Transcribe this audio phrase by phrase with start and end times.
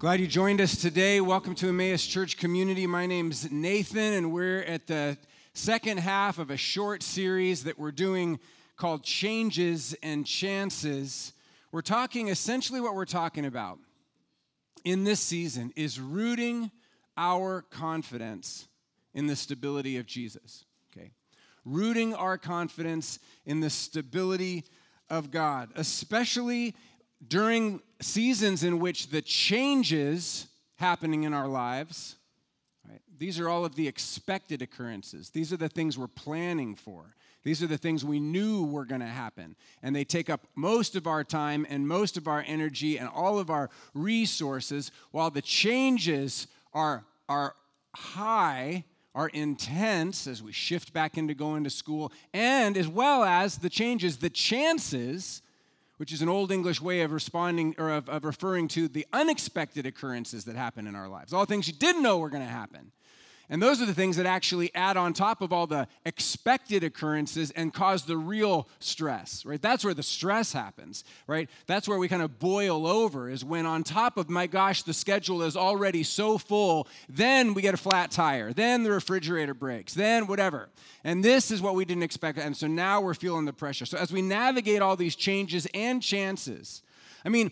[0.00, 1.20] Glad you joined us today.
[1.20, 2.86] Welcome to Emmaus Church Community.
[2.86, 5.18] My name's Nathan, and we're at the
[5.52, 8.40] second half of a short series that we're doing
[8.78, 11.34] called Changes and Chances.
[11.70, 13.78] We're talking essentially what we're talking about
[14.86, 16.70] in this season is rooting
[17.18, 18.68] our confidence
[19.12, 20.64] in the stability of Jesus.
[20.96, 21.10] Okay?
[21.66, 24.64] Rooting our confidence in the stability
[25.10, 26.74] of God, especially
[27.26, 32.16] during seasons in which the changes happening in our lives,
[32.88, 35.30] right, these are all of the expected occurrences.
[35.30, 37.14] These are the things we're planning for.
[37.42, 39.56] These are the things we knew were going to happen.
[39.82, 43.38] And they take up most of our time and most of our energy and all
[43.38, 47.54] of our resources, while the changes are, are
[47.94, 48.84] high,
[49.14, 53.70] are intense as we shift back into going to school, and as well as the
[53.70, 55.42] changes, the chances
[56.00, 59.84] which is an old English way of responding or of, of referring to the unexpected
[59.84, 62.90] occurrences that happen in our lives, all things you didn't know were going to happen.
[63.52, 67.50] And those are the things that actually add on top of all the expected occurrences
[67.50, 69.60] and cause the real stress, right?
[69.60, 71.50] That's where the stress happens, right?
[71.66, 74.94] That's where we kind of boil over, is when on top of, my gosh, the
[74.94, 79.94] schedule is already so full, then we get a flat tire, then the refrigerator breaks,
[79.94, 80.68] then whatever.
[81.02, 82.38] And this is what we didn't expect.
[82.38, 83.84] And so now we're feeling the pressure.
[83.84, 86.82] So as we navigate all these changes and chances,
[87.24, 87.50] I mean,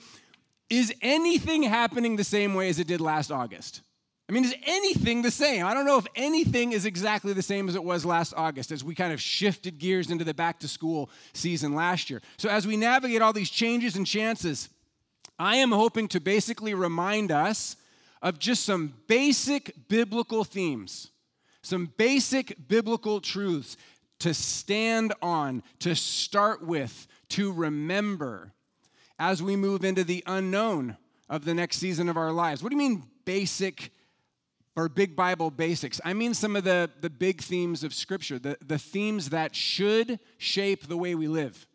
[0.71, 3.81] is anything happening the same way as it did last August?
[4.29, 5.65] I mean, is anything the same?
[5.65, 8.85] I don't know if anything is exactly the same as it was last August as
[8.85, 12.21] we kind of shifted gears into the back to school season last year.
[12.37, 14.69] So, as we navigate all these changes and chances,
[15.39, 17.77] I am hoping to basically remind us
[18.21, 21.09] of just some basic biblical themes,
[21.63, 23.79] some basic biblical truths
[24.19, 28.53] to stand on, to start with, to remember
[29.19, 30.99] as we move into the unknown
[31.31, 32.63] of the next season of our lives.
[32.63, 33.93] What do you mean, basic
[34.79, 36.01] or big Bible basics.
[36.05, 40.21] I mean some of the, the big themes of Scripture, the, the themes that should
[40.39, 41.67] shape the way we live,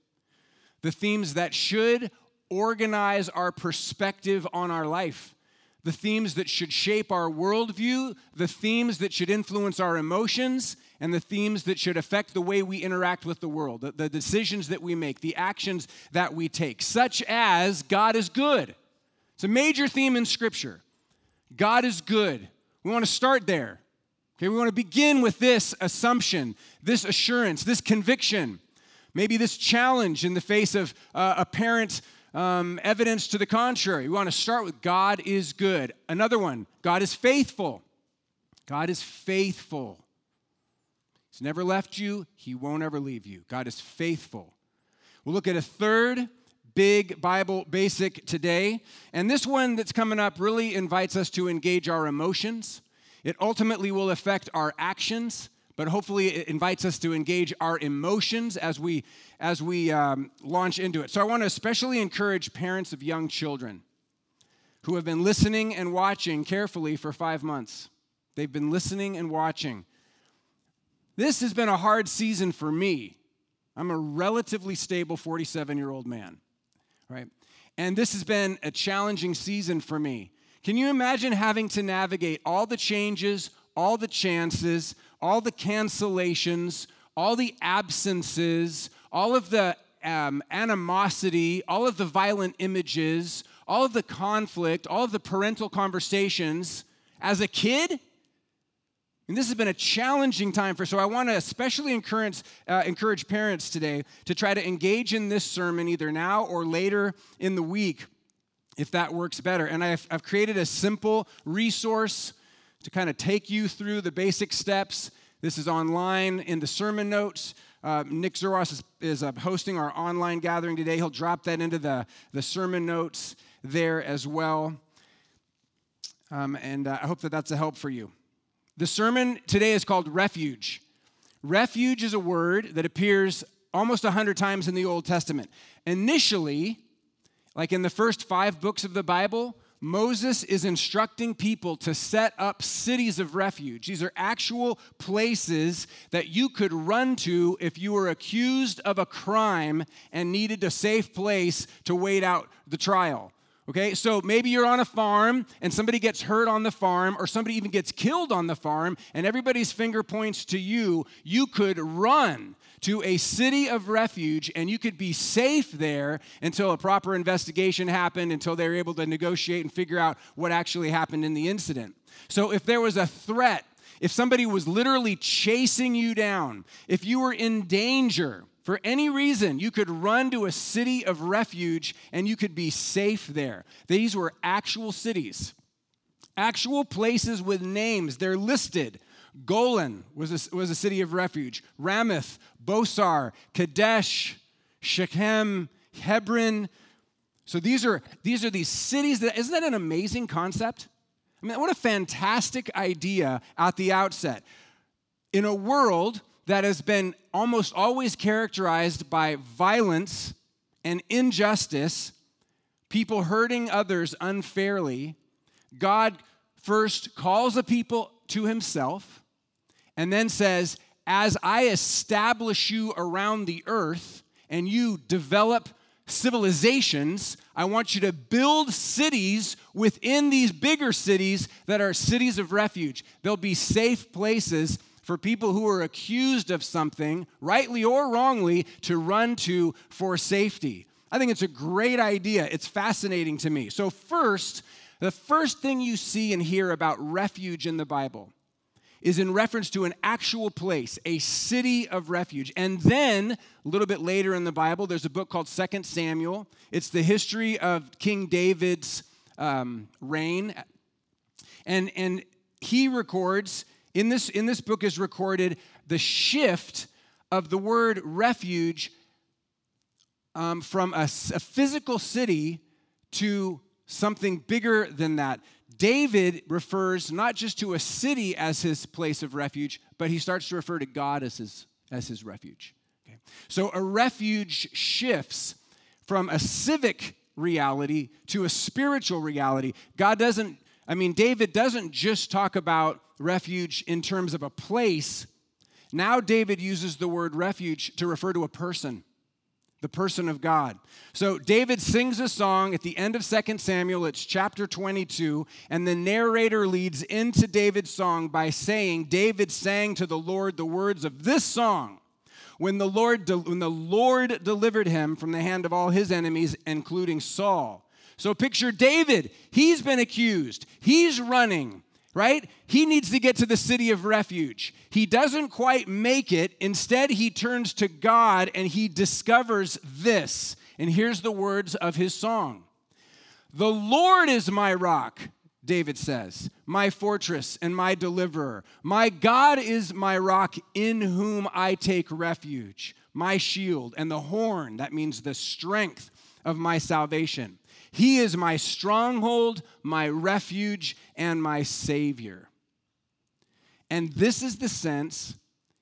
[0.82, 2.12] the themes that should
[2.50, 5.36] organize our perspective on our life,
[5.84, 11.14] the themes that should shape our worldview, the themes that should influence our emotions, and
[11.14, 14.70] the themes that should affect the way we interact with the world, the, the decisions
[14.70, 18.76] that we make, the actions that we take, such as God is good.
[19.36, 20.80] It's a major theme in Scripture.
[21.58, 22.48] God is good.
[22.84, 23.80] We want to start there.
[24.38, 28.60] Okay, we want to begin with this assumption, this assurance, this conviction,
[29.14, 32.02] maybe this challenge in the face of uh, apparent
[32.34, 34.10] um, evidence to the contrary.
[34.10, 35.94] We want to start with God is good.
[36.10, 37.82] Another one, God is faithful.
[38.66, 40.04] God is faithful.
[41.32, 43.44] He's never left you, He won't ever leave you.
[43.48, 44.54] God is faithful.
[45.24, 46.28] We'll look at a third
[46.76, 48.82] big Bible basic today.
[49.12, 52.82] And this one that's coming up really invites us to engage our emotions.
[53.24, 58.58] It ultimately will affect our actions, but hopefully it invites us to engage our emotions
[58.58, 59.04] as we
[59.40, 61.10] as we um, launch into it.
[61.10, 63.84] So I want to especially encourage parents of young children
[64.84, 67.90] who have been listening and watching carefully for five months.
[68.36, 69.86] They've been listening and watching.
[71.16, 73.18] This has been a hard season for me.
[73.76, 76.40] I'm a relatively stable 47 year old man
[77.10, 77.28] right?
[77.78, 80.32] And this has been a challenging season for me.
[80.64, 86.88] Can you imagine having to navigate all the changes, all the chances, all the cancellations,
[87.18, 93.94] all the absences, all of the um, animosity, all of the violent images, all of
[93.94, 96.86] the conflict, all of the parental conversations
[97.22, 98.00] as a kid?
[99.34, 102.84] And this has been a challenging time for, so I want to especially encourage, uh,
[102.86, 107.56] encourage parents today to try to engage in this sermon either now or later in
[107.56, 108.06] the week
[108.78, 109.66] if that works better.
[109.66, 112.34] And I've, I've created a simple resource
[112.84, 115.10] to kind of take you through the basic steps.
[115.42, 117.56] This is online in the sermon notes.
[117.84, 120.98] Uh, Nick Zerwas is, is uh, hosting our online gathering today.
[120.98, 124.80] He'll drop that into the, the sermon notes there as well.
[126.30, 128.12] Um, and uh, I hope that that's a help for you.
[128.76, 130.82] The sermon today is called refuge.
[131.44, 135.52] Refuge is a word that appears almost 100 times in the Old Testament.
[135.86, 136.80] Initially,
[137.56, 142.34] like in the first five books of the Bible, Moses is instructing people to set
[142.40, 143.86] up cities of refuge.
[143.86, 149.06] These are actual places that you could run to if you were accused of a
[149.06, 153.34] crime and needed a safe place to wait out the trial.
[153.70, 157.26] Okay, so maybe you're on a farm and somebody gets hurt on the farm, or
[157.26, 161.06] somebody even gets killed on the farm, and everybody's finger points to you.
[161.24, 166.72] You could run to a city of refuge and you could be safe there until
[166.72, 170.90] a proper investigation happened, until they were able to negotiate and figure out what actually
[170.90, 171.96] happened in the incident.
[172.28, 173.64] So if there was a threat,
[174.02, 179.60] if somebody was literally chasing you down, if you were in danger, for any reason,
[179.60, 183.66] you could run to a city of refuge and you could be safe there.
[183.88, 185.54] These were actual cities,
[186.38, 188.18] actual places with names.
[188.18, 189.00] They're listed.
[189.46, 191.62] Golan was a, was a city of refuge.
[191.78, 194.38] Ramoth, Bosar, Kadesh,
[194.80, 195.68] Shechem,
[196.00, 196.70] Hebron.
[197.46, 200.88] So these are these are these cities that isn't that an amazing concept?
[201.42, 204.44] I mean, what a fantastic idea at the outset.
[205.34, 210.34] In a world that has been almost always characterized by violence
[210.84, 212.12] and injustice,
[212.90, 215.16] people hurting others unfairly,
[215.78, 216.18] God
[216.62, 219.22] first calls a people to himself
[219.96, 225.70] and then says, As I establish you around the earth and you develop
[226.06, 232.52] civilizations, I want you to build cities within these bigger cities that are cities of
[232.52, 233.06] refuge.
[233.22, 238.98] They'll be safe places for people who are accused of something, rightly or wrongly, to
[238.98, 240.88] run to for safety.
[241.12, 242.48] I think it's a great idea.
[242.50, 243.70] It's fascinating to me.
[243.70, 244.64] So, first,
[245.00, 248.34] the first thing you see and hear about refuge in the Bible
[249.02, 252.54] is in reference to an actual place, a city of refuge.
[252.56, 256.48] And then, a little bit later in the Bible, there's a book called Second Samuel.
[256.72, 259.04] It's the history of King David's
[259.38, 260.56] um, reign.
[261.66, 262.24] And, and
[262.62, 265.58] he records in this, in this book is recorded
[265.88, 266.88] the shift
[267.32, 268.92] of the word refuge
[270.36, 272.60] um, from a, a physical city
[273.12, 275.40] to something bigger than that.
[275.78, 280.48] David refers not just to a city as his place of refuge, but he starts
[280.50, 282.76] to refer to God as his, as his refuge.
[283.08, 283.18] Okay?
[283.48, 285.56] So a refuge shifts
[286.06, 289.74] from a civic reality to a spiritual reality.
[289.98, 290.58] God doesn't,
[290.88, 295.26] I mean, David doesn't just talk about refuge in terms of a place.
[295.92, 299.04] Now, David uses the word refuge to refer to a person,
[299.82, 300.78] the person of God.
[301.14, 305.88] So, David sings a song at the end of 2 Samuel, it's chapter 22, and
[305.88, 311.06] the narrator leads into David's song by saying, David sang to the Lord the words
[311.06, 312.00] of this song
[312.58, 316.12] when the Lord, de- when the Lord delivered him from the hand of all his
[316.12, 317.83] enemies, including Saul.
[318.18, 321.84] So, picture David, he's been accused, he's running
[322.14, 322.48] right?
[322.68, 324.74] He needs to get to the city of refuge.
[324.90, 326.54] He doesn't quite make it.
[326.60, 330.56] Instead, he turns to God and he discovers this.
[330.78, 332.64] And here's the words of his song
[333.54, 335.20] The Lord is my rock,
[335.66, 338.64] David says, my fortress and my deliverer.
[338.84, 344.78] My God is my rock in whom I take refuge, my shield and the horn,
[344.78, 346.12] that means the strength
[346.46, 347.58] of my salvation.
[347.94, 352.50] He is my stronghold, my refuge, and my Savior.
[353.88, 355.36] And this is the sense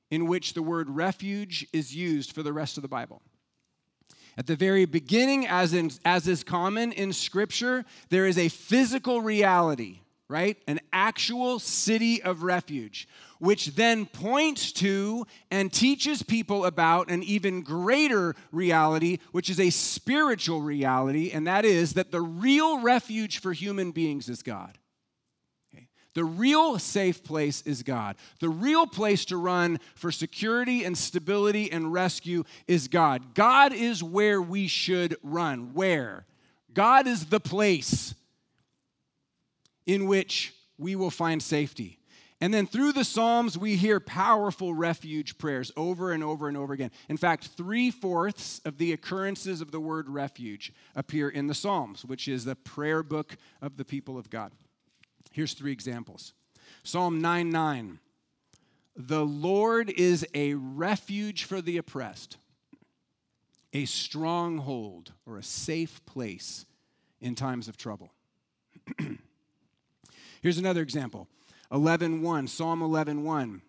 [0.09, 3.21] in which the word refuge is used for the rest of the Bible.
[4.37, 9.21] At the very beginning, as, in, as is common in Scripture, there is a physical
[9.21, 10.57] reality right?
[10.65, 13.07] An actual city of refuge,
[13.39, 19.69] which then points to and teaches people about an even greater reality, which is a
[19.69, 24.77] spiritual reality, and that is that the real refuge for human beings is God.
[26.13, 28.17] The real safe place is God.
[28.39, 33.33] The real place to run for security and stability and rescue is God.
[33.33, 35.73] God is where we should run.
[35.73, 36.25] Where?
[36.73, 38.13] God is the place
[39.85, 41.99] in which we will find safety.
[42.41, 46.73] And then through the Psalms, we hear powerful refuge prayers over and over and over
[46.73, 46.89] again.
[47.07, 52.03] In fact, three fourths of the occurrences of the word refuge appear in the Psalms,
[52.03, 54.53] which is the prayer book of the people of God.
[55.31, 56.33] Here's three examples
[56.83, 57.99] Psalm 9 9.
[58.95, 62.37] The Lord is a refuge for the oppressed,
[63.71, 66.65] a stronghold or a safe place
[67.21, 68.11] in times of trouble.
[70.41, 71.27] Here's another example
[71.71, 73.61] 11:1, Psalm 11:1.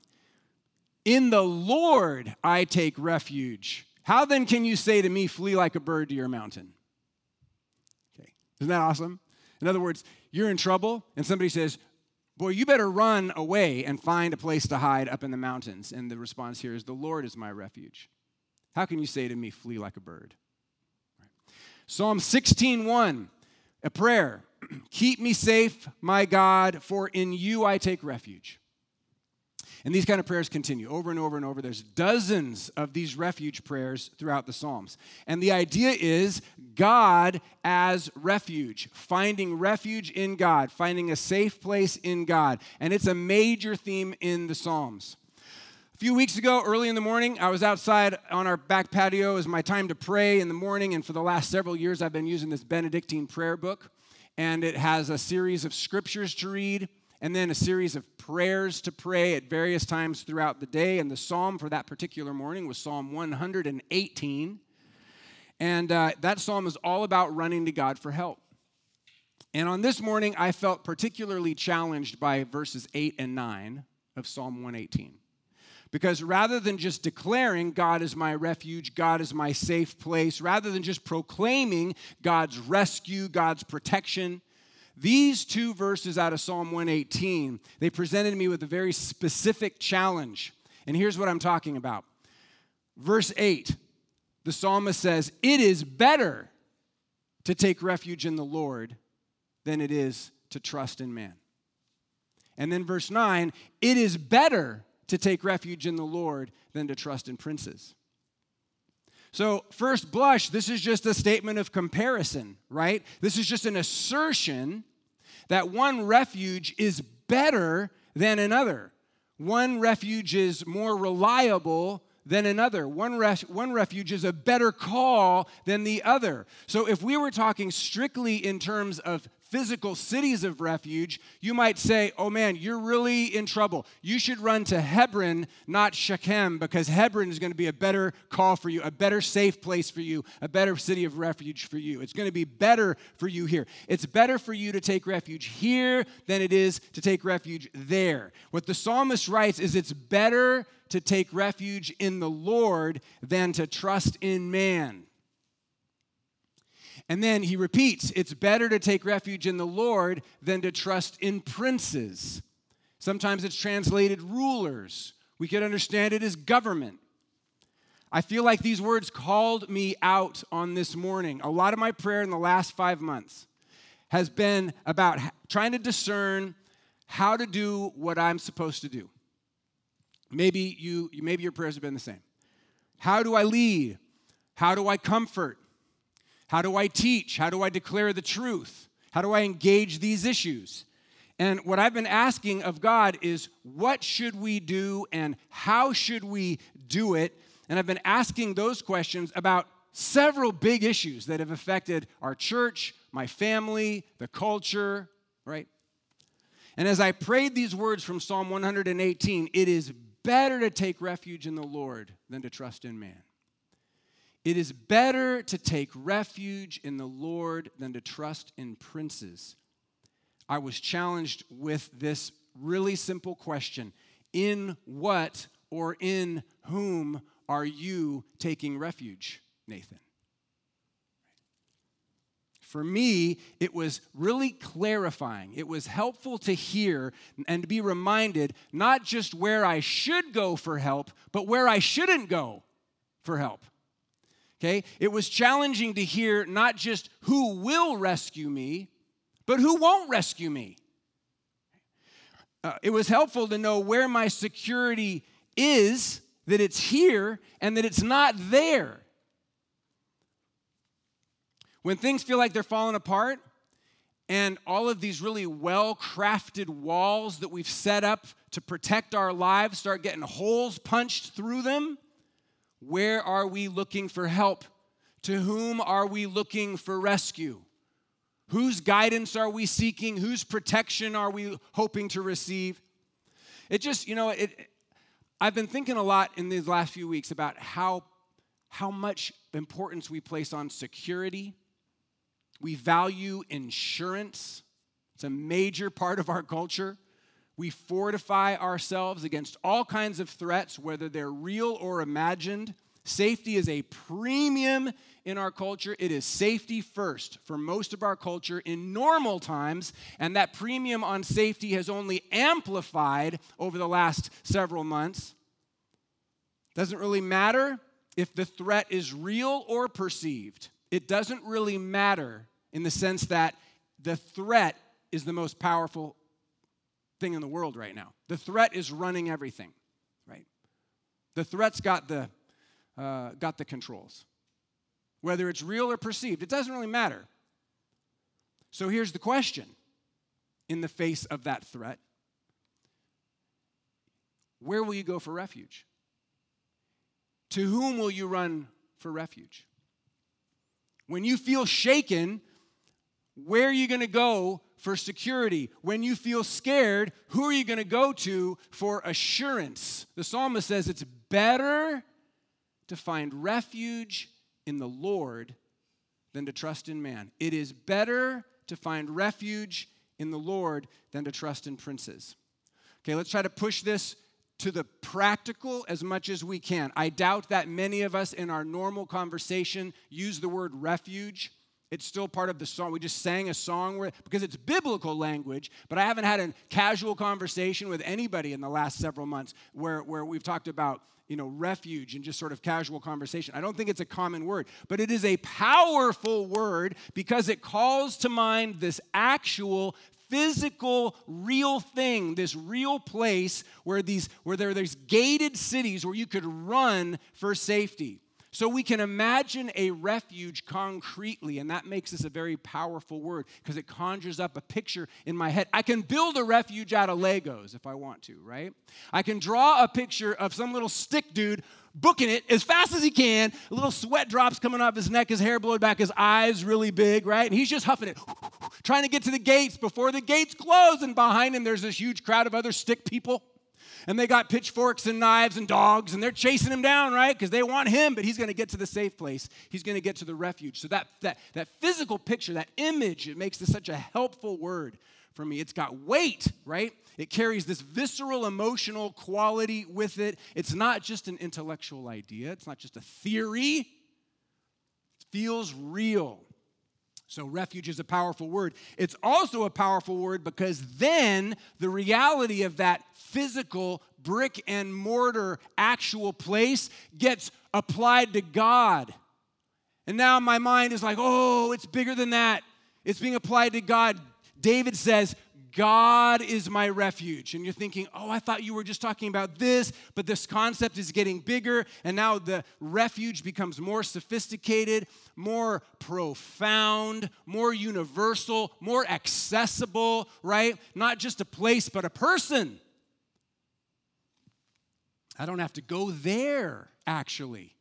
[1.05, 3.87] In the Lord I take refuge.
[4.05, 6.75] How then can you say to me, flee like a bird to your mountain?
[8.19, 8.33] Okay.
[8.61, 9.21] Isn't that awesome?
[9.61, 10.03] In other words,
[10.33, 11.79] you're in trouble and somebody says,
[12.37, 15.93] Boy, you better run away and find a place to hide up in the mountains.
[15.93, 18.11] And the response here is, The Lord is my refuge.
[18.75, 20.35] How can you say to me, flee like a bird?
[21.21, 21.29] Right.
[21.87, 23.29] Psalm 16:1.
[23.85, 24.43] a prayer
[24.91, 28.59] Keep me safe, my God, for in you I take refuge.
[29.85, 31.61] And these kind of prayers continue over and over and over.
[31.61, 34.97] There's dozens of these refuge prayers throughout the Psalms.
[35.27, 36.41] And the idea is
[36.77, 42.61] God as refuge, finding refuge in God, finding a safe place in God.
[42.79, 45.17] And it's a major theme in the Psalms.
[45.95, 49.35] A few weeks ago, early in the morning, I was outside on our back patio.
[49.35, 50.95] Was my time to pray in the morning.
[50.95, 53.91] And for the last several years, I've been using this Benedictine prayer book.
[54.39, 56.89] And it has a series of scriptures to read
[57.21, 60.99] and then a series of prayers to pray at various times throughout the day.
[60.99, 64.59] And the psalm for that particular morning was Psalm 118.
[65.61, 68.41] And uh, that psalm is all about running to God for help.
[69.55, 73.85] And on this morning, I felt particularly challenged by verses 8 and 9
[74.17, 75.22] of Psalm 118.
[75.93, 80.71] Because rather than just declaring God is my refuge, God is my safe place, rather
[80.71, 84.41] than just proclaiming God's rescue, God's protection,
[84.97, 90.55] these two verses out of Psalm 118, they presented me with a very specific challenge.
[90.87, 92.05] And here's what I'm talking about.
[92.97, 93.77] Verse 8,
[94.45, 96.49] the psalmist says, It is better
[97.45, 98.97] to take refuge in the Lord
[99.65, 101.35] than it is to trust in man.
[102.57, 106.95] And then verse 9, it is better to take refuge in the Lord than to
[106.95, 107.95] trust in princes.
[109.33, 113.03] So, first blush, this is just a statement of comparison, right?
[113.23, 114.85] This is just an assertion
[115.49, 118.93] that one refuge is better than another.
[119.39, 122.87] One refuge is more reliable than another.
[122.87, 123.19] One,
[123.49, 126.47] one refuge is a better call than the other.
[126.67, 131.79] So, if we were talking strictly in terms of physical cities of refuge, you might
[131.79, 133.85] say, oh man, you're really in trouble.
[134.01, 138.15] You should run to Hebron, not Shechem, because Hebron is going to be a better
[138.31, 141.77] call for you, a better safe place for you, a better city of refuge for
[141.77, 142.01] you.
[142.01, 143.67] It's going to be better for you here.
[143.89, 148.33] It's better for you to take refuge here than it is to take refuge there.
[148.53, 153.67] What the psalmist writes is it's better to take refuge in the Lord than to
[153.67, 155.05] trust in man.
[157.09, 161.19] And then he repeats it's better to take refuge in the Lord than to trust
[161.21, 162.43] in princes.
[162.99, 165.15] Sometimes it's translated rulers.
[165.39, 167.01] We could understand it as government.
[168.13, 171.41] I feel like these words called me out on this morning.
[171.43, 173.47] A lot of my prayer in the last five months
[174.09, 175.19] has been about
[175.49, 176.55] trying to discern
[177.07, 179.09] how to do what I'm supposed to do.
[180.31, 182.21] Maybe you maybe your prayers have been the same.
[182.99, 183.99] How do I lead?
[184.55, 185.59] How do I comfort?
[186.53, 187.39] How do I teach?
[187.39, 188.91] How do I declare the truth?
[189.11, 190.85] How do I engage these issues?
[191.39, 196.23] And what I've been asking of God is what should we do and how should
[196.23, 197.41] we do it?
[197.71, 202.95] And I've been asking those questions about several big issues that have affected our church,
[203.13, 205.09] my family, the culture,
[205.47, 205.67] right?
[206.77, 209.91] And as I prayed these words from Psalm 118, it is
[210.23, 213.23] better to take refuge in the Lord than to trust in man.
[214.45, 219.57] It is better to take refuge in the Lord than to trust in princes.
[220.49, 223.93] I was challenged with this really simple question
[224.33, 229.99] In what or in whom are you taking refuge, Nathan?
[232.61, 235.53] For me, it was really clarifying.
[235.55, 237.13] It was helpful to hear
[237.47, 241.81] and to be reminded not just where I should go for help, but where I
[241.81, 242.63] shouldn't go
[243.25, 243.67] for help.
[244.63, 244.85] Okay?
[245.01, 248.89] It was challenging to hear not just who will rescue me,
[249.45, 250.77] but who won't rescue me.
[252.63, 255.25] Uh, it was helpful to know where my security
[255.57, 259.01] is, that it's here, and that it's not there.
[261.83, 263.41] When things feel like they're falling apart,
[264.29, 269.33] and all of these really well crafted walls that we've set up to protect our
[269.33, 271.99] lives start getting holes punched through them,
[272.87, 274.65] where are we looking for help?
[275.23, 277.61] To whom are we looking for rescue?
[278.49, 280.17] Whose guidance are we seeking?
[280.17, 282.81] Whose protection are we hoping to receive?
[283.71, 284.69] It just, you know, it,
[285.41, 288.03] I've been thinking a lot in these last few weeks about how,
[288.69, 291.55] how much importance we place on security.
[292.61, 294.63] We value insurance,
[295.15, 296.97] it's a major part of our culture.
[297.63, 302.75] We fortify ourselves against all kinds of threats, whether they're real or imagined.
[303.05, 304.91] Safety is a premium
[305.25, 305.95] in our culture.
[306.01, 311.05] It is safety first for most of our culture in normal times, and that premium
[311.05, 315.33] on safety has only amplified over the last several months.
[316.75, 317.79] Doesn't really matter
[318.17, 320.69] if the threat is real or perceived.
[320.91, 323.55] It doesn't really matter in the sense that
[324.01, 324.77] the threat
[325.13, 326.17] is the most powerful
[327.23, 328.13] thing in the world right now.
[328.27, 329.73] The threat is running everything,
[330.29, 330.45] right?
[331.37, 332.29] The threat's got the,
[332.99, 334.27] uh, got the controls.
[335.21, 337.27] Whether it's real or perceived, it doesn't really matter.
[338.73, 339.67] So here's the question
[340.69, 341.99] in the face of that threat
[344.59, 345.87] Where will you go for refuge?
[347.51, 348.67] To whom will you run
[348.99, 349.65] for refuge?
[351.07, 352.41] When you feel shaken,
[353.35, 355.71] where are you going to go for security?
[355.81, 360.07] When you feel scared, who are you going to go to for assurance?
[360.17, 362.03] The psalmist says it's better
[362.89, 364.29] to find refuge
[364.67, 365.55] in the Lord
[366.33, 367.31] than to trust in man.
[367.41, 372.37] It is better to find refuge in the Lord than to trust in princes.
[373.03, 374.17] Okay, let's try to push this
[374.59, 376.93] to the practical as much as we can.
[376.95, 381.53] I doubt that many of us in our normal conversation use the word refuge.
[381.93, 382.91] It's still part of the song.
[382.91, 386.55] We just sang a song where, because it's biblical language, but I haven't had a
[386.71, 391.37] casual conversation with anybody in the last several months where, where we've talked about you
[391.37, 393.55] know, refuge and just sort of casual conversation.
[393.55, 397.61] I don't think it's a common word, but it is a powerful word because it
[397.61, 399.95] calls to mind this actual
[400.31, 406.15] physical, real thing, this real place where these where there are these gated cities where
[406.15, 408.22] you could run for safety.
[408.55, 413.47] So we can imagine a refuge concretely, and that makes this a very powerful word
[413.63, 415.69] because it conjures up a picture in my head.
[415.73, 418.75] I can build a refuge out of Legos if I want to, right?
[419.11, 421.63] I can draw a picture of some little stick dude
[421.95, 423.55] booking it as fast as he can.
[423.71, 427.27] Little sweat drops coming off his neck, his hair blowing back, his eyes really big,
[427.27, 427.47] right?
[427.47, 428.19] And he's just huffing it,
[428.83, 431.01] trying to get to the gates before the gates close.
[431.01, 433.43] And behind him, there's this huge crowd of other stick people.
[434.07, 437.37] And they got pitchforks and knives and dogs, and they're chasing him down, right?
[437.37, 439.49] Because they want him, but he's going to get to the safe place.
[439.69, 440.81] He's going to get to the refuge.
[440.81, 444.99] So that, that, that physical picture, that image, it makes this such a helpful word
[445.35, 445.61] for me.
[445.61, 446.93] It's got weight, right?
[447.19, 450.39] It carries this visceral emotional quality with it.
[450.55, 453.87] It's not just an intellectual idea, it's not just a theory.
[455.21, 456.41] It feels real.
[457.33, 458.75] So, refuge is a powerful word.
[458.99, 465.59] It's also a powerful word because then the reality of that physical brick and mortar
[465.79, 469.15] actual place gets applied to God.
[470.07, 472.65] And now my mind is like, oh, it's bigger than that.
[473.03, 474.21] It's being applied to God.
[474.61, 475.35] David says,
[475.75, 477.55] God is my refuge.
[477.55, 480.99] And you're thinking, oh, I thought you were just talking about this, but this concept
[480.99, 481.87] is getting bigger.
[482.05, 490.77] And now the refuge becomes more sophisticated, more profound, more universal, more accessible, right?
[490.95, 492.79] Not just a place, but a person.
[495.39, 497.75] I don't have to go there, actually.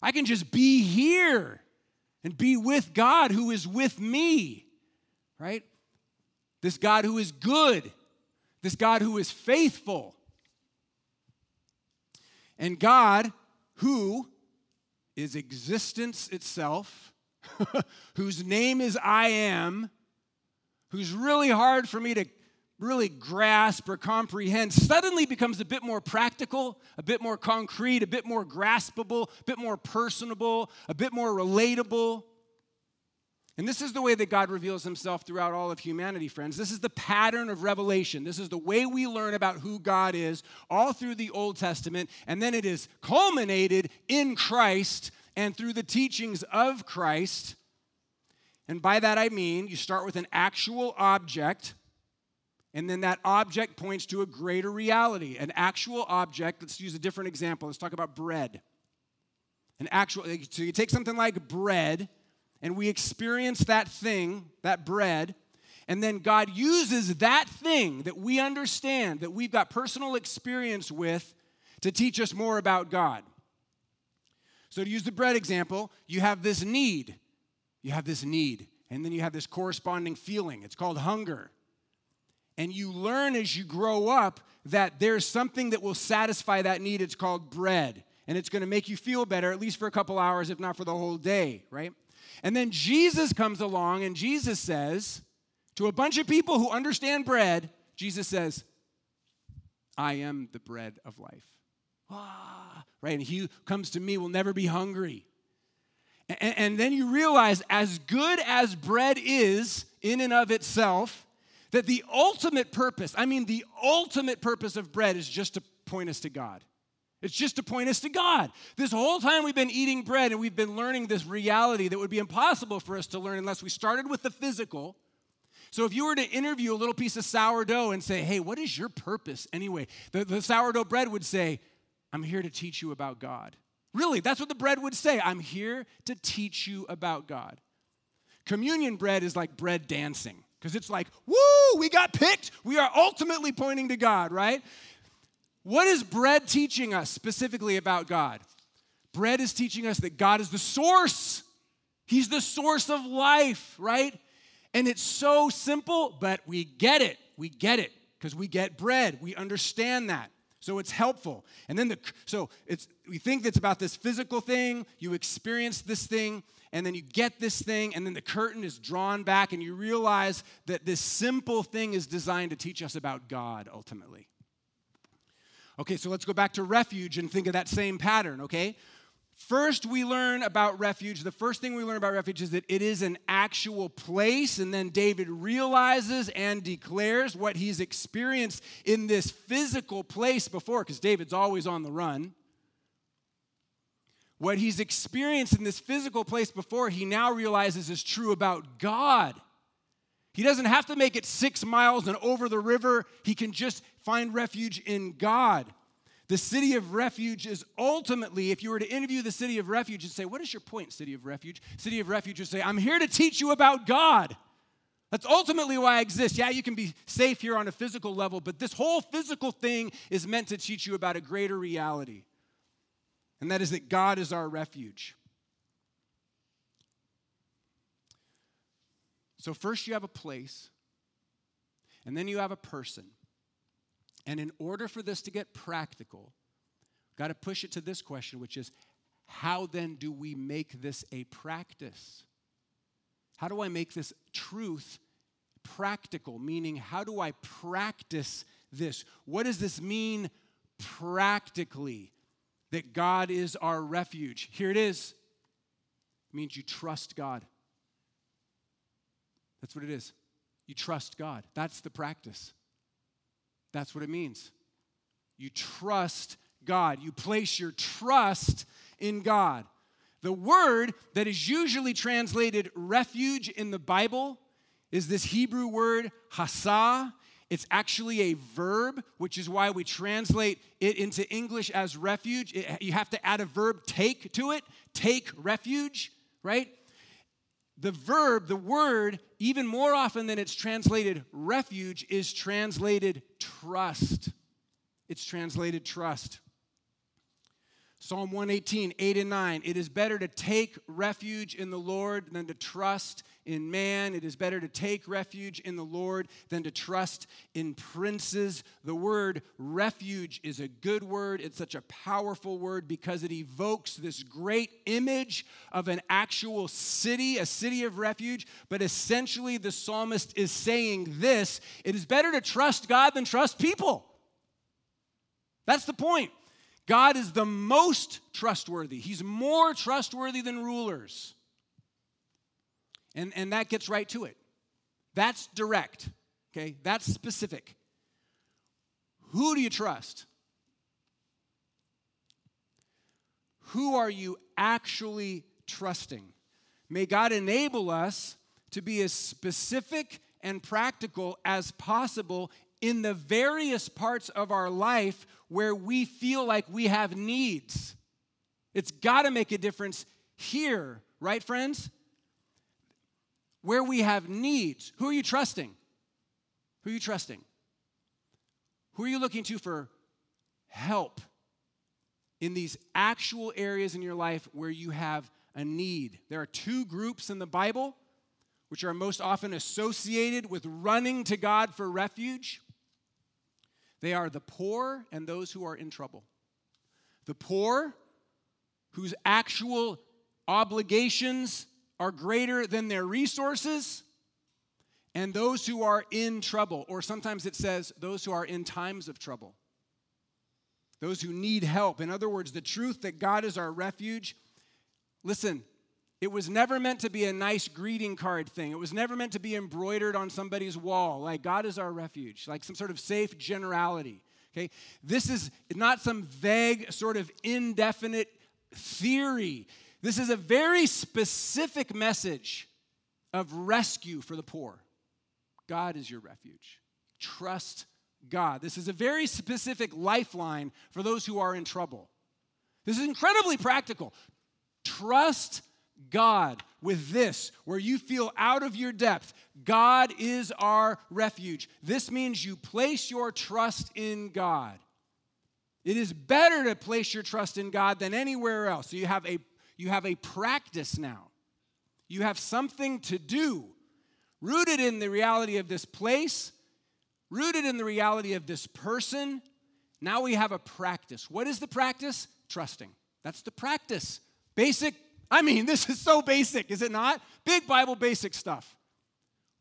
[0.00, 1.60] I can just be here
[2.24, 4.66] and be with God who is with me,
[5.38, 5.62] right?
[6.62, 7.90] This God who is good,
[8.62, 10.14] this God who is faithful.
[12.58, 13.32] And God
[13.76, 14.28] who
[15.16, 17.12] is existence itself,
[18.16, 19.90] whose name is I am,
[20.90, 22.24] who's really hard for me to
[22.78, 28.06] really grasp or comprehend, suddenly becomes a bit more practical, a bit more concrete, a
[28.06, 32.22] bit more graspable, a bit more personable, a bit more relatable.
[33.58, 36.56] And this is the way that God reveals himself throughout all of humanity, friends.
[36.56, 38.24] This is the pattern of revelation.
[38.24, 42.08] This is the way we learn about who God is all through the Old Testament.
[42.26, 47.56] And then it is culminated in Christ and through the teachings of Christ.
[48.68, 51.74] And by that I mean you start with an actual object,
[52.72, 55.36] and then that object points to a greater reality.
[55.36, 57.68] An actual object, let's use a different example.
[57.68, 58.62] Let's talk about bread.
[59.78, 62.08] An actual, so you take something like bread
[62.62, 65.34] and we experience that thing, that bread,
[65.88, 71.34] and then God uses that thing that we understand, that we've got personal experience with,
[71.80, 73.24] to teach us more about God.
[74.70, 77.16] So, to use the bread example, you have this need.
[77.82, 78.68] You have this need.
[78.90, 80.62] And then you have this corresponding feeling.
[80.62, 81.50] It's called hunger.
[82.56, 87.02] And you learn as you grow up that there's something that will satisfy that need.
[87.02, 88.04] It's called bread.
[88.28, 90.60] And it's going to make you feel better, at least for a couple hours, if
[90.60, 91.92] not for the whole day, right?
[92.42, 95.22] And then Jesus comes along and Jesus says
[95.76, 98.64] to a bunch of people who understand bread, Jesus says,
[99.96, 101.44] I am the bread of life.
[102.10, 103.14] Ah, right?
[103.14, 105.24] And he who comes to me will never be hungry.
[106.28, 111.26] And, and then you realize, as good as bread is in and of itself,
[111.72, 116.10] that the ultimate purpose, I mean, the ultimate purpose of bread is just to point
[116.10, 116.62] us to God.
[117.22, 118.50] It's just to point us to God.
[118.76, 122.10] This whole time we've been eating bread and we've been learning this reality that would
[122.10, 124.96] be impossible for us to learn unless we started with the physical,
[125.72, 128.58] So if you were to interview a little piece of sourdough and say, hey, what
[128.58, 129.86] is your purpose anyway?
[130.12, 131.60] The, the sourdough bread would say,
[132.12, 133.56] I'm here to teach you about God.
[133.94, 135.18] Really, that's what the bread would say.
[135.18, 137.58] I'm here to teach you about God.
[138.44, 142.50] Communion bread is like bread dancing because it's like, woo, we got picked.
[142.64, 144.62] We are ultimately pointing to God, right?
[145.62, 148.40] What is bread teaching us specifically about God?
[149.12, 151.42] Bread is teaching us that God is the source.
[152.06, 154.18] He's the source of life, right?
[154.74, 157.18] And it's so simple, but we get it.
[157.36, 159.18] We get it because we get bread.
[159.20, 160.30] We understand that.
[160.60, 161.44] So it's helpful.
[161.68, 166.06] And then the so it's we think it's about this physical thing, you experience this
[166.06, 169.60] thing, and then you get this thing, and then the curtain is drawn back, and
[169.60, 174.28] you realize that this simple thing is designed to teach us about God ultimately.
[175.82, 178.76] Okay, so let's go back to refuge and think of that same pattern, okay?
[179.34, 181.24] First, we learn about refuge.
[181.24, 184.60] The first thing we learn about refuge is that it is an actual place.
[184.60, 191.00] And then David realizes and declares what he's experienced in this physical place before, because
[191.00, 192.32] David's always on the run.
[194.38, 199.34] What he's experienced in this physical place before, he now realizes is true about God.
[200.32, 203.84] He doesn't have to make it six miles and over the river, he can just
[204.02, 205.66] find refuge in God.
[206.28, 210.04] The city of refuge is ultimately, if you were to interview the city of refuge
[210.04, 211.60] and say, What is your point, city of refuge?
[211.76, 214.34] City of refuge would say, I'm here to teach you about God.
[215.10, 216.38] That's ultimately why I exist.
[216.38, 219.92] Yeah, you can be safe here on a physical level, but this whole physical thing
[220.08, 222.22] is meant to teach you about a greater reality.
[223.42, 225.14] And that is that God is our refuge.
[229.42, 230.70] So, first you have a place,
[232.06, 233.06] and then you have a person.
[234.24, 236.32] And in order for this to get practical,
[237.18, 238.70] got to push it to this question, which is
[239.26, 242.22] how then do we make this a practice?
[243.36, 245.00] How do I make this truth
[245.64, 246.38] practical?
[246.38, 249.04] Meaning, how do I practice this?
[249.24, 250.30] What does this mean
[250.78, 252.12] practically?
[252.70, 254.50] That God is our refuge.
[254.52, 255.14] Here it is.
[256.32, 257.44] It means you trust God.
[259.62, 260.12] That's what it is.
[260.66, 261.44] You trust God.
[261.54, 262.52] That's the practice.
[263.72, 264.50] That's what it means.
[265.38, 268.66] You trust God, you place your trust
[268.98, 269.64] in God.
[270.22, 274.38] The word that is usually translated refuge in the Bible
[274.92, 277.12] is this Hebrew word hasa.
[277.50, 282.52] It's actually a verb, which is why we translate it into English as refuge.
[282.54, 284.62] It, you have to add a verb take to it,
[284.94, 286.68] take refuge, right?
[287.82, 294.30] The verb, the word, even more often than it's translated refuge, is translated trust.
[295.08, 296.40] It's translated trust.
[298.04, 299.62] Psalm 118, 8 and 9.
[299.64, 304.16] It is better to take refuge in the Lord than to trust in man.
[304.16, 308.64] It is better to take refuge in the Lord than to trust in princes.
[308.82, 311.40] The word refuge is a good word.
[311.40, 317.38] It's such a powerful word because it evokes this great image of an actual city,
[317.38, 318.48] a city of refuge.
[318.68, 323.60] But essentially, the psalmist is saying this it is better to trust God than trust
[323.60, 324.06] people.
[325.66, 326.32] That's the point.
[326.86, 328.98] God is the most trustworthy.
[328.98, 331.34] He's more trustworthy than rulers.
[333.14, 334.36] And, and that gets right to it.
[335.14, 336.08] That's direct,
[336.52, 336.76] okay?
[336.82, 337.76] That's specific.
[339.32, 340.26] Who do you trust?
[343.68, 346.24] Who are you actually trusting?
[346.90, 348.36] May God enable us
[348.72, 352.50] to be as specific and practical as possible
[352.82, 357.96] in the various parts of our life where we feel like we have needs.
[358.74, 360.04] It's got to make a difference
[360.36, 361.90] here, right, friends?
[363.62, 365.70] where we have needs, who are you trusting?
[366.82, 367.40] Who are you trusting?
[368.94, 369.88] Who are you looking to for
[370.68, 371.20] help
[372.40, 376.18] in these actual areas in your life where you have a need?
[376.28, 377.96] There are two groups in the Bible
[378.68, 382.60] which are most often associated with running to God for refuge.
[384.02, 386.24] They are the poor and those who are in trouble.
[387.24, 387.94] The poor,
[388.92, 389.98] whose actual
[390.48, 391.66] obligations
[392.00, 394.02] are greater than their resources,
[395.14, 399.08] and those who are in trouble, or sometimes it says those who are in times
[399.08, 399.54] of trouble,
[401.00, 402.00] those who need help.
[402.00, 404.36] In other words, the truth that God is our refuge.
[405.22, 405.62] Listen,
[406.22, 408.70] it was never meant to be a nice greeting card thing.
[408.70, 412.46] It was never meant to be embroidered on somebody's wall, like God is our refuge,
[412.46, 414.22] like some sort of safe generality.
[414.54, 414.70] Okay?
[415.02, 418.28] This is not some vague, sort of indefinite
[418.72, 419.66] theory.
[420.00, 422.68] This is a very specific message
[423.34, 424.78] of rescue for the poor.
[425.68, 426.78] God is your refuge.
[427.18, 427.86] Trust
[428.28, 428.60] God.
[428.60, 432.10] This is a very specific lifeline for those who are in trouble.
[432.86, 434.14] This is incredibly practical.
[434.84, 435.62] Trust
[436.10, 439.32] God with this, where you feel out of your depth.
[439.64, 441.68] God is our refuge.
[441.82, 444.78] This means you place your trust in God.
[445.84, 448.90] It is better to place your trust in God than anywhere else.
[448.90, 449.38] So you have a
[449.76, 451.28] you have a practice now.
[452.08, 453.64] You have something to do
[454.40, 456.52] rooted in the reality of this place,
[457.30, 459.40] rooted in the reality of this person.
[460.00, 461.30] Now we have a practice.
[461.30, 462.26] What is the practice?
[462.48, 462.90] Trusting.
[463.24, 464.20] That's the practice.
[464.54, 464.94] Basic.
[465.32, 467.22] I mean, this is so basic, is it not?
[467.46, 468.76] Big Bible basic stuff.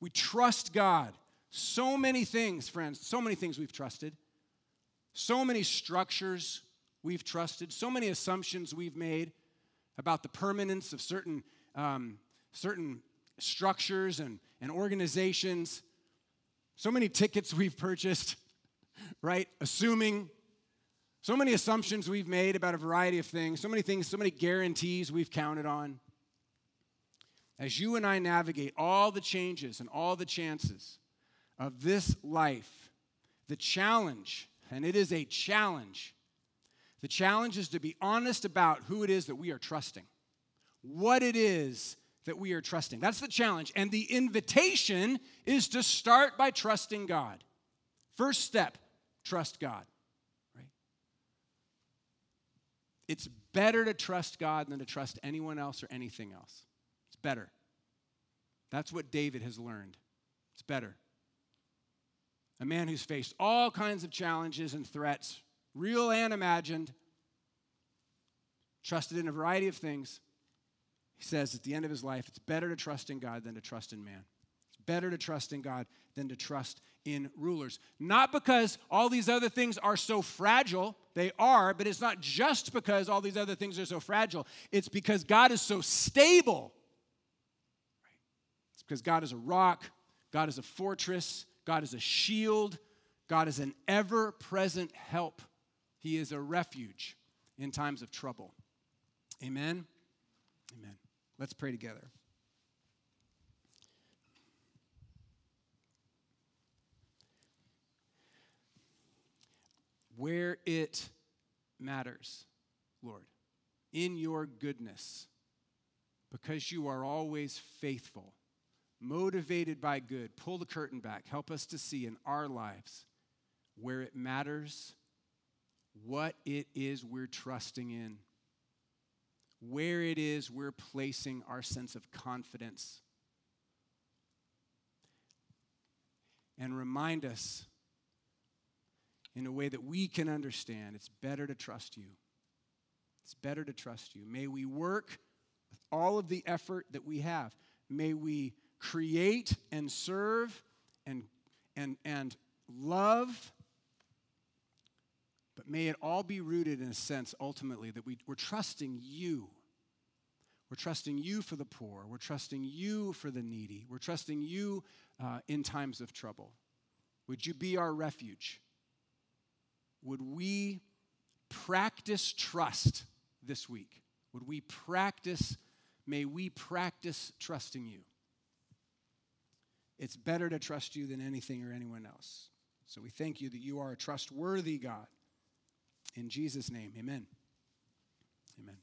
[0.02, 1.14] We trust God.
[1.50, 4.14] So many things, friends, so many things we've trusted.
[5.14, 6.62] So many structures
[7.04, 7.72] we've trusted.
[7.72, 9.32] So many assumptions we've made
[9.98, 11.42] about the permanence of certain,
[11.76, 12.18] um,
[12.52, 13.02] certain
[13.40, 15.84] structures and, and organizations.
[16.76, 18.36] So many tickets we've purchased,
[19.22, 19.48] right?
[19.62, 20.30] Assuming.
[21.22, 23.60] So many assumptions we've made about a variety of things.
[23.60, 26.00] So many things, so many guarantees we've counted on.
[27.60, 30.98] As you and I navigate all the changes and all the chances
[31.60, 32.92] of this life,
[33.48, 36.16] the challenge, and it is a challenge,
[37.02, 40.06] the challenge is to be honest about who it is that we are trusting,
[40.82, 43.00] what it is that we are trusting.
[43.00, 43.72] That's the challenge.
[43.76, 47.44] And the invitation is to start by trusting God.
[48.16, 48.78] First step,
[49.24, 49.84] trust God.
[50.56, 50.68] Right?
[53.12, 56.64] It's better to trust God than to trust anyone else or anything else.
[57.10, 57.52] It's better.
[58.72, 59.98] That's what David has learned.
[60.54, 60.96] It's better.
[62.62, 65.42] A man who's faced all kinds of challenges and threats,
[65.76, 66.94] real and imagined,
[68.82, 70.22] trusted in a variety of things
[71.18, 73.56] he says at the end of his life, it's better to trust in God than
[73.56, 74.24] to trust in man.
[74.70, 77.80] It's better to trust in God than to trust in rulers.
[78.00, 82.74] Not because all these other things are so fragile, they are, but it's not just
[82.74, 84.48] because all these other things are so fragile.
[84.72, 86.74] It's because God is so stable.
[88.74, 89.84] It's because God is a rock,
[90.32, 92.78] God is a fortress, God is a shield,
[93.28, 95.42] God is an ever present help.
[96.00, 97.18] He is a refuge
[97.58, 98.54] in times of trouble.
[99.44, 99.86] Amen.
[100.78, 100.96] Amen.
[101.38, 102.12] Let's pray together.
[110.22, 111.10] Where it
[111.80, 112.46] matters,
[113.02, 113.24] Lord,
[113.92, 115.26] in your goodness,
[116.32, 118.34] because you are always faithful,
[119.00, 121.28] motivated by good, pull the curtain back.
[121.28, 123.06] Help us to see in our lives
[123.76, 124.94] where it matters
[126.06, 128.18] what it is we're trusting in
[129.62, 133.02] where it is we're placing our sense of confidence.
[136.60, 137.66] And remind us
[139.36, 142.06] in a way that we can understand it's better to trust you.
[143.24, 144.26] It's better to trust you.
[144.26, 145.20] May we work
[145.70, 147.56] with all of the effort that we have.
[147.90, 150.64] May we create and serve
[151.06, 151.24] and,
[151.76, 152.36] and, and
[152.68, 153.54] love
[155.62, 159.48] but may it all be rooted in a sense, ultimately, that we, we're trusting you.
[160.72, 162.06] We're trusting you for the poor.
[162.08, 163.86] We're trusting you for the needy.
[163.88, 164.84] We're trusting you
[165.24, 166.52] uh, in times of trouble.
[167.28, 168.60] Would you be our refuge?
[170.04, 170.82] Would we
[171.50, 173.04] practice trust
[173.44, 174.02] this week?
[174.34, 175.58] Would we practice,
[176.08, 178.00] may we practice trusting you?
[180.00, 182.48] It's better to trust you than anything or anyone else.
[182.88, 185.08] So we thank you that you are a trustworthy God.
[186.16, 187.28] In Jesus' name, amen.
[188.60, 188.78] Amen.